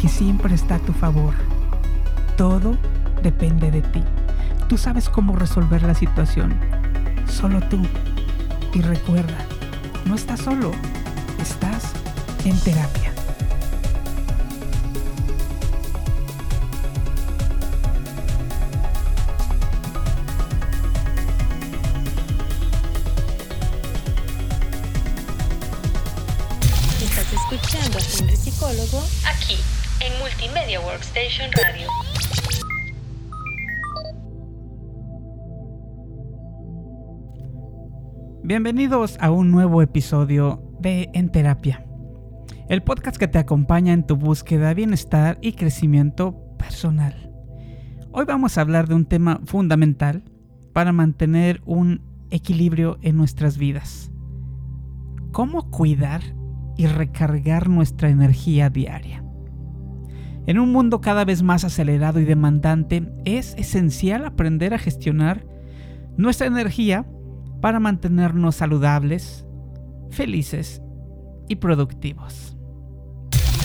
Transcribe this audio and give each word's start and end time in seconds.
que 0.00 0.08
siempre 0.08 0.54
está 0.54 0.76
a 0.76 0.78
tu 0.78 0.92
favor. 0.92 1.34
Todo 2.36 2.76
depende 3.22 3.70
de 3.70 3.82
ti. 3.82 4.02
Tú 4.68 4.78
sabes 4.78 5.08
cómo 5.08 5.36
resolver 5.36 5.82
la 5.82 5.94
situación. 5.94 6.54
Solo 7.26 7.60
tú. 7.68 7.82
Y 8.72 8.80
recuerda, 8.80 9.36
no 10.06 10.14
estás 10.14 10.40
solo, 10.40 10.70
estás 11.40 11.92
en 12.44 12.58
terapia. 12.60 13.09
Multimedia 30.40 30.80
Workstation 30.80 31.50
Radio. 31.52 31.86
Bienvenidos 38.42 39.18
a 39.20 39.32
un 39.32 39.50
nuevo 39.50 39.82
episodio 39.82 40.62
de 40.80 41.10
En 41.12 41.30
Terapia, 41.30 41.84
el 42.70 42.82
podcast 42.82 43.18
que 43.18 43.28
te 43.28 43.38
acompaña 43.38 43.92
en 43.92 44.06
tu 44.06 44.16
búsqueda 44.16 44.68
de 44.68 44.74
bienestar 44.76 45.36
y 45.42 45.52
crecimiento 45.52 46.56
personal. 46.56 47.30
Hoy 48.10 48.24
vamos 48.24 48.56
a 48.56 48.62
hablar 48.62 48.88
de 48.88 48.94
un 48.94 49.04
tema 49.04 49.40
fundamental 49.44 50.24
para 50.72 50.92
mantener 50.92 51.60
un 51.66 52.00
equilibrio 52.30 52.98
en 53.02 53.18
nuestras 53.18 53.58
vidas. 53.58 54.10
¿Cómo 55.32 55.70
cuidar 55.70 56.22
y 56.78 56.86
recargar 56.86 57.68
nuestra 57.68 58.08
energía 58.08 58.70
diaria? 58.70 59.22
En 60.46 60.58
un 60.58 60.72
mundo 60.72 61.00
cada 61.00 61.24
vez 61.24 61.42
más 61.42 61.64
acelerado 61.64 62.18
y 62.18 62.24
demandante, 62.24 63.10
es 63.24 63.54
esencial 63.58 64.24
aprender 64.24 64.74
a 64.74 64.78
gestionar 64.78 65.44
nuestra 66.16 66.46
energía 66.46 67.06
para 67.60 67.78
mantenernos 67.78 68.56
saludables, 68.56 69.44
felices 70.10 70.82
y 71.48 71.56
productivos. 71.56 72.56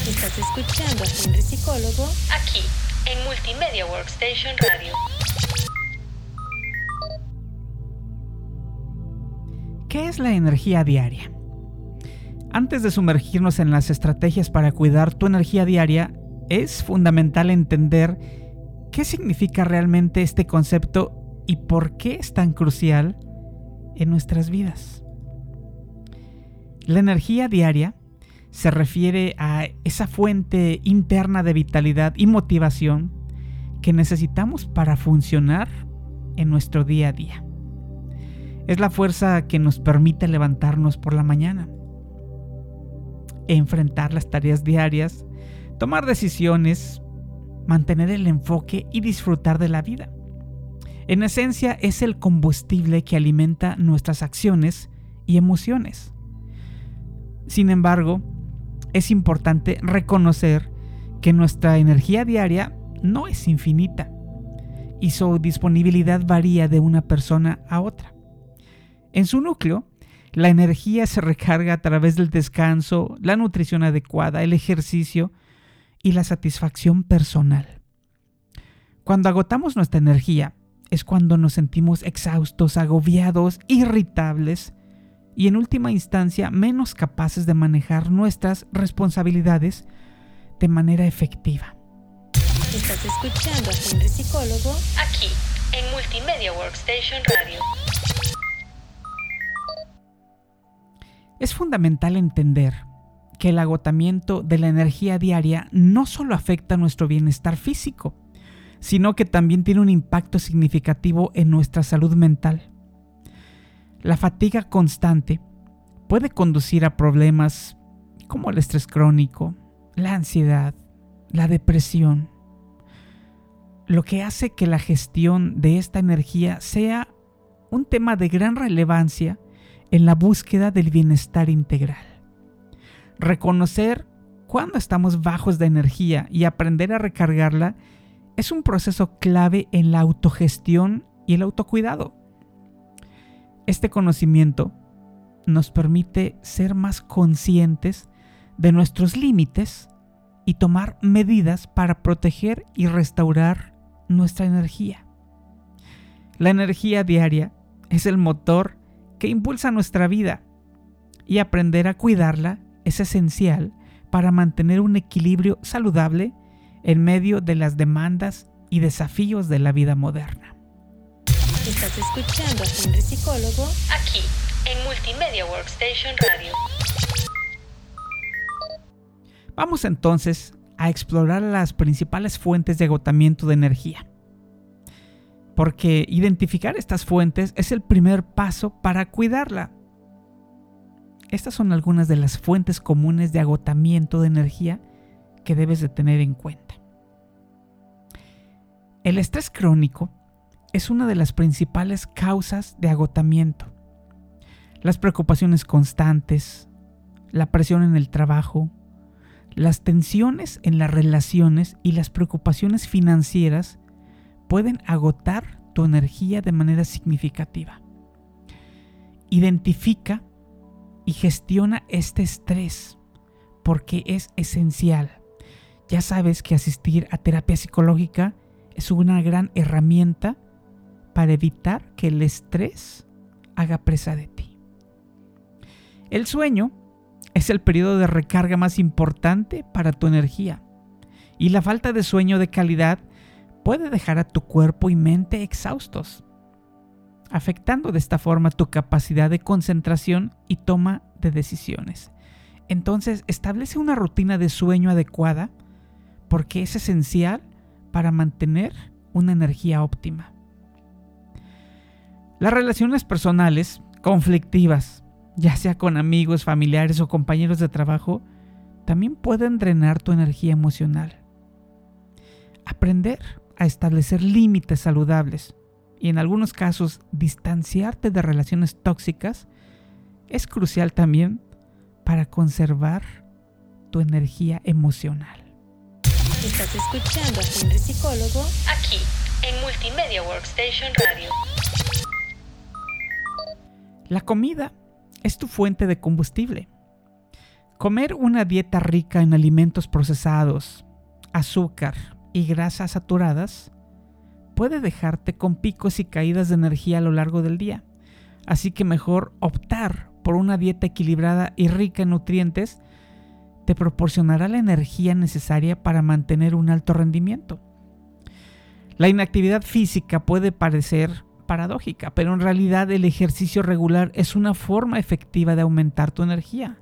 Estás 0.07 0.37
escuchando 0.37 1.03
a 1.03 1.07
Henry 1.07 1.41
Psicólogo 1.41 2.07
aquí 2.31 2.61
en 3.11 3.25
Multimedia 3.25 3.85
Workstation 3.85 4.53
Radio. 4.57 4.93
¿Qué 9.89 10.07
es 10.07 10.19
la 10.19 10.33
energía 10.33 10.83
diaria? 10.83 11.31
Antes 12.51 12.83
de 12.83 12.91
sumergirnos 12.91 13.59
en 13.59 13.71
las 13.71 13.89
estrategias 13.89 14.49
para 14.49 14.71
cuidar 14.71 15.13
tu 15.13 15.25
energía 15.25 15.65
diaria, 15.65 16.13
es 16.49 16.83
fundamental 16.83 17.49
entender 17.49 18.17
qué 18.91 19.03
significa 19.03 19.63
realmente 19.63 20.21
este 20.21 20.45
concepto 20.45 21.43
y 21.47 21.58
por 21.58 21.97
qué 21.97 22.15
es 22.15 22.33
tan 22.33 22.53
crucial 22.53 23.17
en 23.95 24.09
nuestras 24.09 24.49
vidas. 24.49 25.03
La 26.86 26.99
energía 26.99 27.47
diaria 27.47 27.95
se 28.52 28.71
refiere 28.71 29.36
a 29.37 29.67
esa 29.83 30.08
fuente 30.08 30.80
interna 30.83 31.43
de 31.43 31.53
vitalidad 31.53 32.14
y 32.15 32.27
motivación 32.27 33.11
que 33.81 33.91
necesitamos 33.91 34.65
para 34.65 34.95
funcionar 34.95 35.67
en 36.37 36.49
nuestro 36.49 36.83
día 36.83 37.09
a 37.09 37.11
día. 37.11 37.43
Es 38.67 38.80
la 38.80 38.89
fuerza 38.89 39.45
que 39.47 39.59
nos 39.59 39.80
permite 39.80 40.27
levantarnos 40.27 40.97
por 40.97 41.14
la 41.14 41.23
mañana, 41.23 41.67
enfrentar 43.47 44.14
las 44.14 44.30
tareas 44.30 44.64
diarias, 44.64 45.24
tomar 45.80 46.05
decisiones, 46.05 47.02
mantener 47.67 48.09
el 48.09 48.27
enfoque 48.27 48.86
y 48.91 49.02
disfrutar 49.02 49.59
de 49.59 49.69
la 49.69 49.81
vida. 49.81 50.09
En 51.08 51.21
esencia 51.21 51.73
es 51.73 52.02
el 52.02 52.17
combustible 52.17 53.03
que 53.03 53.15
alimenta 53.15 53.75
nuestras 53.75 54.23
acciones 54.23 54.89
y 55.25 55.37
emociones. 55.37 56.14
Sin 57.47 57.69
embargo, 57.69 58.21
es 58.93 59.11
importante 59.11 59.77
reconocer 59.81 60.71
que 61.21 61.33
nuestra 61.33 61.77
energía 61.77 62.25
diaria 62.25 62.75
no 63.03 63.27
es 63.27 63.47
infinita 63.47 64.09
y 64.99 65.11
su 65.11 65.37
disponibilidad 65.39 66.25
varía 66.25 66.67
de 66.67 66.80
una 66.80 67.02
persona 67.02 67.59
a 67.69 67.81
otra. 67.81 68.14
En 69.14 69.25
su 69.25 69.41
núcleo, 69.41 69.85
la 70.33 70.49
energía 70.49 71.05
se 71.05 71.21
recarga 71.21 71.73
a 71.73 71.81
través 71.81 72.15
del 72.15 72.30
descanso, 72.30 73.15
la 73.21 73.35
nutrición 73.35 73.83
adecuada, 73.83 74.43
el 74.43 74.53
ejercicio 74.53 75.31
y 76.05 76.11
la 76.11 76.23
satisfacción 76.23 77.02
personal. 77.04 77.82
Cuando 79.04 79.27
agotamos 79.27 79.76
nuestra 79.76 79.98
energía, 79.98 80.54
es 80.92 81.04
cuando 81.04 81.36
nos 81.36 81.54
sentimos 81.54 82.04
exhaustos, 82.04 82.77
agobiados, 82.77 83.60
irritables 83.67 84.76
y 85.36 85.48
en 85.48 85.55
última 85.55 85.92
instancia 85.92 86.52
menos 86.52 86.94
capaces 86.94 87.48
de 87.48 87.55
manejar 87.55 88.11
nuestras 88.11 88.67
responsabilidades 88.71 89.88
de 90.60 90.67
manera 90.67 91.08
efectiva. 91.08 91.76
Estás 92.36 93.04
escuchando 93.04 93.71
a 93.71 93.73
Henry 93.73 94.08
Psicólogo 94.08 94.77
aquí 95.02 95.30
en 95.73 95.92
Multimedia 95.92 96.54
Workstation 96.54 97.23
Radio. 97.26 97.60
Es 101.39 101.55
fundamental 101.55 102.15
entender 102.15 102.76
que 103.37 103.49
el 103.49 103.59
agotamiento 103.59 104.41
de 104.41 104.57
la 104.57 104.67
energía 104.67 105.19
diaria 105.19 105.67
no 105.71 106.05
solo 106.05 106.35
afecta 106.35 106.77
nuestro 106.77 107.07
bienestar 107.07 107.57
físico, 107.57 108.15
sino 108.79 109.15
que 109.15 109.25
también 109.25 109.63
tiene 109.63 109.81
un 109.81 109.89
impacto 109.89 110.39
significativo 110.39 111.31
en 111.33 111.49
nuestra 111.49 111.83
salud 111.83 112.15
mental. 112.15 112.69
La 114.01 114.17
fatiga 114.17 114.63
constante 114.63 115.41
puede 116.07 116.29
conducir 116.29 116.85
a 116.85 116.95
problemas 116.95 117.77
como 118.27 118.49
el 118.49 118.57
estrés 118.57 118.87
crónico, 118.87 119.55
la 119.95 120.13
ansiedad, 120.13 120.75
la 121.29 121.47
depresión, 121.47 122.29
lo 123.87 124.03
que 124.03 124.23
hace 124.23 124.52
que 124.52 124.67
la 124.67 124.79
gestión 124.79 125.61
de 125.61 125.77
esta 125.77 125.99
energía 125.99 126.59
sea 126.61 127.07
un 127.71 127.85
tema 127.85 128.15
de 128.15 128.29
gran 128.29 128.56
relevancia 128.56 129.39
en 129.91 130.06
la 130.06 130.15
búsqueda 130.15 130.71
del 130.71 130.89
bienestar 130.89 131.50
integral. 131.50 132.14
Reconocer 133.19 134.07
cuando 134.48 134.77
estamos 134.77 135.21
bajos 135.21 135.57
de 135.57 135.65
energía 135.65 136.27
y 136.30 136.44
aprender 136.44 136.94
a 136.94 136.98
recargarla 136.98 137.75
es 138.38 138.51
un 138.51 138.63
proceso 138.63 139.18
clave 139.19 139.68
en 139.71 139.92
la 139.92 140.01
autogestión 140.01 141.06
y 141.25 141.36
el 141.36 141.42
autocuidado. 141.42 142.15
Este 143.68 143.89
conocimiento 143.89 144.71
nos 145.48 145.71
permite 145.71 146.38
ser 146.42 146.75
más 146.75 147.01
conscientes 147.01 148.09
de 148.57 148.71
nuestros 148.71 149.17
límites 149.17 149.89
y 150.45 150.56
tomar 150.56 150.97
medidas 151.01 151.67
para 151.67 152.01
proteger 152.03 152.65
y 152.75 152.88
restaurar 152.88 153.73
nuestra 154.07 154.45
energía. 154.45 155.06
La 156.38 156.50
energía 156.50 157.03
diaria 157.03 157.51
es 157.89 158.06
el 158.06 158.17
motor 158.17 158.77
que 159.19 159.27
impulsa 159.27 159.71
nuestra 159.71 160.07
vida 160.07 160.41
y 161.25 161.39
aprender 161.39 161.88
a 161.88 161.95
cuidarla 161.95 162.59
es 162.85 162.99
esencial 162.99 163.73
para 164.09 164.31
mantener 164.31 164.79
un 164.79 164.95
equilibrio 164.95 165.59
saludable 165.61 166.33
en 166.83 167.03
medio 167.03 167.41
de 167.41 167.55
las 167.55 167.75
demandas 167.75 168.47
y 168.69 168.79
desafíos 168.79 169.49
de 169.49 169.59
la 169.59 169.71
vida 169.71 169.95
moderna. 169.95 170.55
Estás 171.67 171.97
escuchando 171.97 172.63
a 172.63 172.67
Henry 172.67 173.01
Psicólogo 173.01 173.67
aquí 173.91 174.21
en 174.69 174.83
Multimedia 174.85 175.45
Workstation 175.45 176.15
Radio. 176.17 176.53
Vamos 179.55 179.85
entonces 179.85 180.53
a 180.77 180.89
explorar 180.89 181.41
las 181.41 181.73
principales 181.73 182.38
fuentes 182.38 182.77
de 182.77 182.85
agotamiento 182.85 183.47
de 183.47 183.53
energía. 183.53 184.07
Porque 185.55 186.05
identificar 186.07 186.75
estas 186.77 187.05
fuentes 187.05 187.53
es 187.55 187.71
el 187.71 187.81
primer 187.81 188.23
paso 188.23 188.81
para 188.81 189.09
cuidarla. 189.09 189.71
Estas 191.35 191.53
son 191.53 191.73
algunas 191.73 192.07
de 192.07 192.15
las 192.15 192.37
fuentes 192.37 192.79
comunes 192.79 193.33
de 193.33 193.41
agotamiento 193.41 194.21
de 194.21 194.27
energía 194.27 194.79
que 195.43 195.53
debes 195.53 195.81
de 195.81 195.89
tener 195.89 196.21
en 196.21 196.33
cuenta. 196.33 196.75
El 199.03 199.17
estrés 199.17 199.49
crónico 199.49 200.09
es 200.71 200.89
una 200.89 201.05
de 201.05 201.15
las 201.15 201.33
principales 201.33 202.07
causas 202.07 202.77
de 202.79 202.87
agotamiento. 202.87 203.65
Las 204.81 204.97
preocupaciones 204.97 205.65
constantes, 205.65 206.69
la 207.31 207.51
presión 207.51 207.83
en 207.83 207.97
el 207.97 208.09
trabajo, 208.09 208.71
las 209.55 209.81
tensiones 209.81 210.61
en 210.63 210.77
las 210.77 210.89
relaciones 210.89 211.75
y 211.83 211.91
las 211.91 212.09
preocupaciones 212.09 212.88
financieras 212.88 213.77
pueden 214.47 214.81
agotar 214.88 215.59
tu 215.73 215.83
energía 215.83 216.39
de 216.39 216.53
manera 216.53 216.85
significativa. 216.85 217.81
Identifica 219.29 220.23
y 221.05 221.13
gestiona 221.13 221.83
este 221.87 222.23
estrés 222.23 222.97
porque 223.63 224.03
es 224.05 224.29
esencial. 224.35 225.21
Ya 225.87 226.01
sabes 226.01 226.43
que 226.43 226.55
asistir 226.55 227.07
a 227.11 227.17
terapia 227.17 227.55
psicológica 227.55 228.35
es 228.75 228.91
una 228.91 229.21
gran 229.21 229.51
herramienta 229.55 230.37
para 231.13 231.33
evitar 231.33 231.95
que 231.95 232.07
el 232.07 232.21
estrés 232.21 233.07
haga 233.55 233.77
presa 233.79 234.15
de 234.15 234.27
ti. 234.27 234.59
El 236.09 236.25
sueño 236.25 236.71
es 237.33 237.49
el 237.49 237.61
periodo 237.61 237.97
de 237.97 238.07
recarga 238.07 238.57
más 238.57 238.79
importante 238.79 239.65
para 239.73 239.91
tu 239.91 240.07
energía 240.07 240.61
y 241.37 241.49
la 241.49 241.61
falta 241.61 241.93
de 241.93 242.03
sueño 242.03 242.39
de 242.39 242.49
calidad 242.49 242.99
puede 243.63 243.89
dejar 243.89 244.19
a 244.19 244.27
tu 244.27 244.41
cuerpo 244.41 244.89
y 244.89 244.95
mente 244.95 245.41
exhaustos, 245.41 246.23
afectando 247.35 247.91
de 247.91 247.97
esta 247.97 248.17
forma 248.17 248.49
tu 248.49 248.67
capacidad 248.67 249.29
de 249.29 249.39
concentración 249.39 250.33
y 250.47 250.55
toma 250.55 251.01
de 251.19 251.31
decisiones. 251.31 252.09
Entonces, 252.69 253.25
establece 253.27 253.77
una 253.77 253.93
rutina 253.93 254.37
de 254.37 254.47
sueño 254.47 254.89
adecuada 254.89 255.49
porque 256.29 256.61
es 256.61 256.77
esencial 256.77 257.41
para 257.91 258.11
mantener 258.11 258.71
una 259.11 259.33
energía 259.33 259.83
óptima. 259.83 260.31
Las 262.39 262.53
relaciones 262.53 263.03
personales 263.03 263.81
conflictivas, 264.01 265.03
ya 265.35 265.57
sea 265.57 265.77
con 265.77 265.97
amigos, 265.97 266.45
familiares 266.45 267.01
o 267.01 267.09
compañeros 267.09 267.59
de 267.59 267.67
trabajo, 267.67 268.21
también 268.85 269.17
pueden 269.17 269.57
drenar 269.57 270.01
tu 270.01 270.13
energía 270.13 270.53
emocional. 270.53 271.19
Aprender 272.65 273.19
a 273.57 273.65
establecer 273.65 274.21
límites 274.21 274.79
saludables 274.79 275.53
y 276.05 276.09
en 276.09 276.19
algunos 276.19 276.53
casos 276.53 276.99
distanciarte 277.11 278.11
de 278.11 278.21
relaciones 278.21 278.79
tóxicas 278.79 279.47
es 280.27 280.45
crucial 280.45 280.93
también 280.93 281.41
para 282.03 282.27
conservar 282.27 283.25
tu 283.89 284.01
energía 284.01 284.61
emocional. 284.65 285.51
Estás 286.03 286.75
escuchando 286.75 287.39
a 287.39 287.43
Henry 287.43 287.79
Psicólogo 287.79 288.45
aquí 288.69 288.99
en 289.41 289.59
Multimedia 289.61 290.21
Workstation 290.21 290.93
Radio. 290.93 291.31
La 294.07 294.21
comida 294.21 294.73
es 295.23 295.39
tu 295.39 295.47
fuente 295.47 295.87
de 295.87 295.99
combustible. 295.99 296.69
Comer 297.79 298.13
una 298.13 298.45
dieta 298.45 298.79
rica 298.79 299.21
en 299.21 299.33
alimentos 299.33 299.87
procesados, 299.87 300.85
azúcar 301.33 301.95
y 302.31 302.45
grasas 302.45 302.91
saturadas 302.91 303.71
puede 304.55 304.79
dejarte 304.79 305.33
con 305.33 305.55
picos 305.55 305.99
y 305.99 306.05
caídas 306.05 306.49
de 306.49 306.55
energía 306.55 306.97
a 306.97 307.01
lo 307.01 307.11
largo 307.11 307.41
del 307.41 307.57
día. 307.57 307.83
Así 308.47 308.71
que 308.71 308.83
mejor 308.83 309.33
optar 309.39 310.09
por 310.23 310.35
una 310.35 310.57
dieta 310.57 310.87
equilibrada 310.87 311.53
y 311.55 311.67
rica 311.67 312.03
en 312.03 312.09
nutrientes 312.09 312.79
te 313.65 313.75
proporcionará 313.75 314.47
la 314.47 314.57
energía 314.57 315.15
necesaria 315.15 315.81
para 315.81 316.01
mantener 316.01 316.55
un 316.55 316.69
alto 316.69 316.93
rendimiento. 316.93 317.59
La 318.97 319.09
inactividad 319.09 319.63
física 319.63 320.25
puede 320.25 320.51
parecer 320.51 321.25
paradójica, 321.47 322.11
pero 322.13 322.33
en 322.33 322.39
realidad 322.39 322.89
el 322.91 323.05
ejercicio 323.05 323.61
regular 323.61 324.11
es 324.15 324.35
una 324.35 324.53
forma 324.53 324.99
efectiva 324.99 325.55
de 325.55 325.63
aumentar 325.63 326.11
tu 326.11 326.23
energía. 326.23 326.77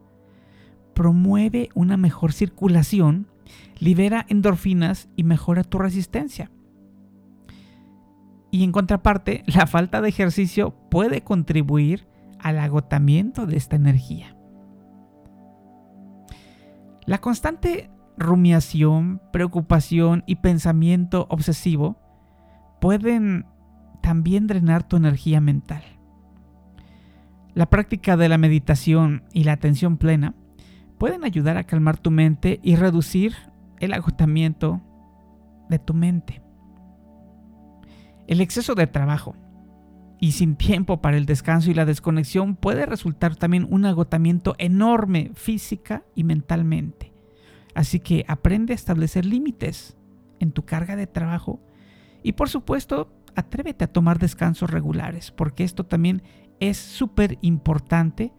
Promueve 0.93 1.69
una 1.73 1.97
mejor 1.97 2.33
circulación, 2.33 3.27
libera 3.79 4.25
endorfinas 4.29 5.09
y 5.15 5.23
mejora 5.23 5.63
tu 5.63 5.79
resistencia. 5.79 6.51
Y 8.53 8.63
en 8.63 8.71
contraparte, 8.71 9.43
la 9.47 9.65
falta 9.65 9.99
de 9.99 10.09
ejercicio 10.09 10.75
puede 10.91 11.23
contribuir 11.23 12.07
al 12.37 12.59
agotamiento 12.59 13.47
de 13.47 13.57
esta 13.57 13.75
energía. 13.75 14.37
La 17.07 17.17
constante 17.17 17.89
rumiación, 18.15 19.23
preocupación 19.31 20.23
y 20.27 20.35
pensamiento 20.35 21.25
obsesivo 21.31 21.97
pueden 22.79 23.47
también 24.03 24.45
drenar 24.45 24.87
tu 24.87 24.97
energía 24.97 25.41
mental. 25.41 25.81
La 27.55 27.71
práctica 27.71 28.17
de 28.17 28.29
la 28.29 28.37
meditación 28.37 29.23
y 29.33 29.45
la 29.45 29.53
atención 29.53 29.97
plena 29.97 30.35
pueden 30.99 31.23
ayudar 31.23 31.57
a 31.57 31.63
calmar 31.63 31.97
tu 31.97 32.11
mente 32.11 32.59
y 32.61 32.75
reducir 32.75 33.33
el 33.79 33.93
agotamiento 33.93 34.79
de 35.71 35.79
tu 35.79 35.95
mente. 35.95 36.43
El 38.27 38.41
exceso 38.41 38.75
de 38.75 38.87
trabajo 38.87 39.35
y 40.19 40.31
sin 40.31 40.55
tiempo 40.55 41.01
para 41.01 41.17
el 41.17 41.25
descanso 41.25 41.69
y 41.69 41.73
la 41.73 41.85
desconexión 41.85 42.55
puede 42.55 42.85
resultar 42.85 43.35
también 43.35 43.67
un 43.69 43.85
agotamiento 43.85 44.55
enorme 44.57 45.31
física 45.33 46.05
y 46.15 46.23
mentalmente. 46.23 47.13
Así 47.75 47.99
que 47.99 48.23
aprende 48.27 48.73
a 48.73 48.75
establecer 48.75 49.25
límites 49.25 49.97
en 50.39 50.51
tu 50.51 50.63
carga 50.63 50.95
de 50.95 51.07
trabajo 51.07 51.61
y 52.21 52.33
por 52.33 52.49
supuesto 52.49 53.11
atrévete 53.35 53.85
a 53.85 53.91
tomar 53.91 54.19
descansos 54.19 54.69
regulares, 54.69 55.31
porque 55.31 55.63
esto 55.63 55.85
también 55.85 56.23
es 56.59 56.77
súper 56.77 57.37
importante 57.41 58.31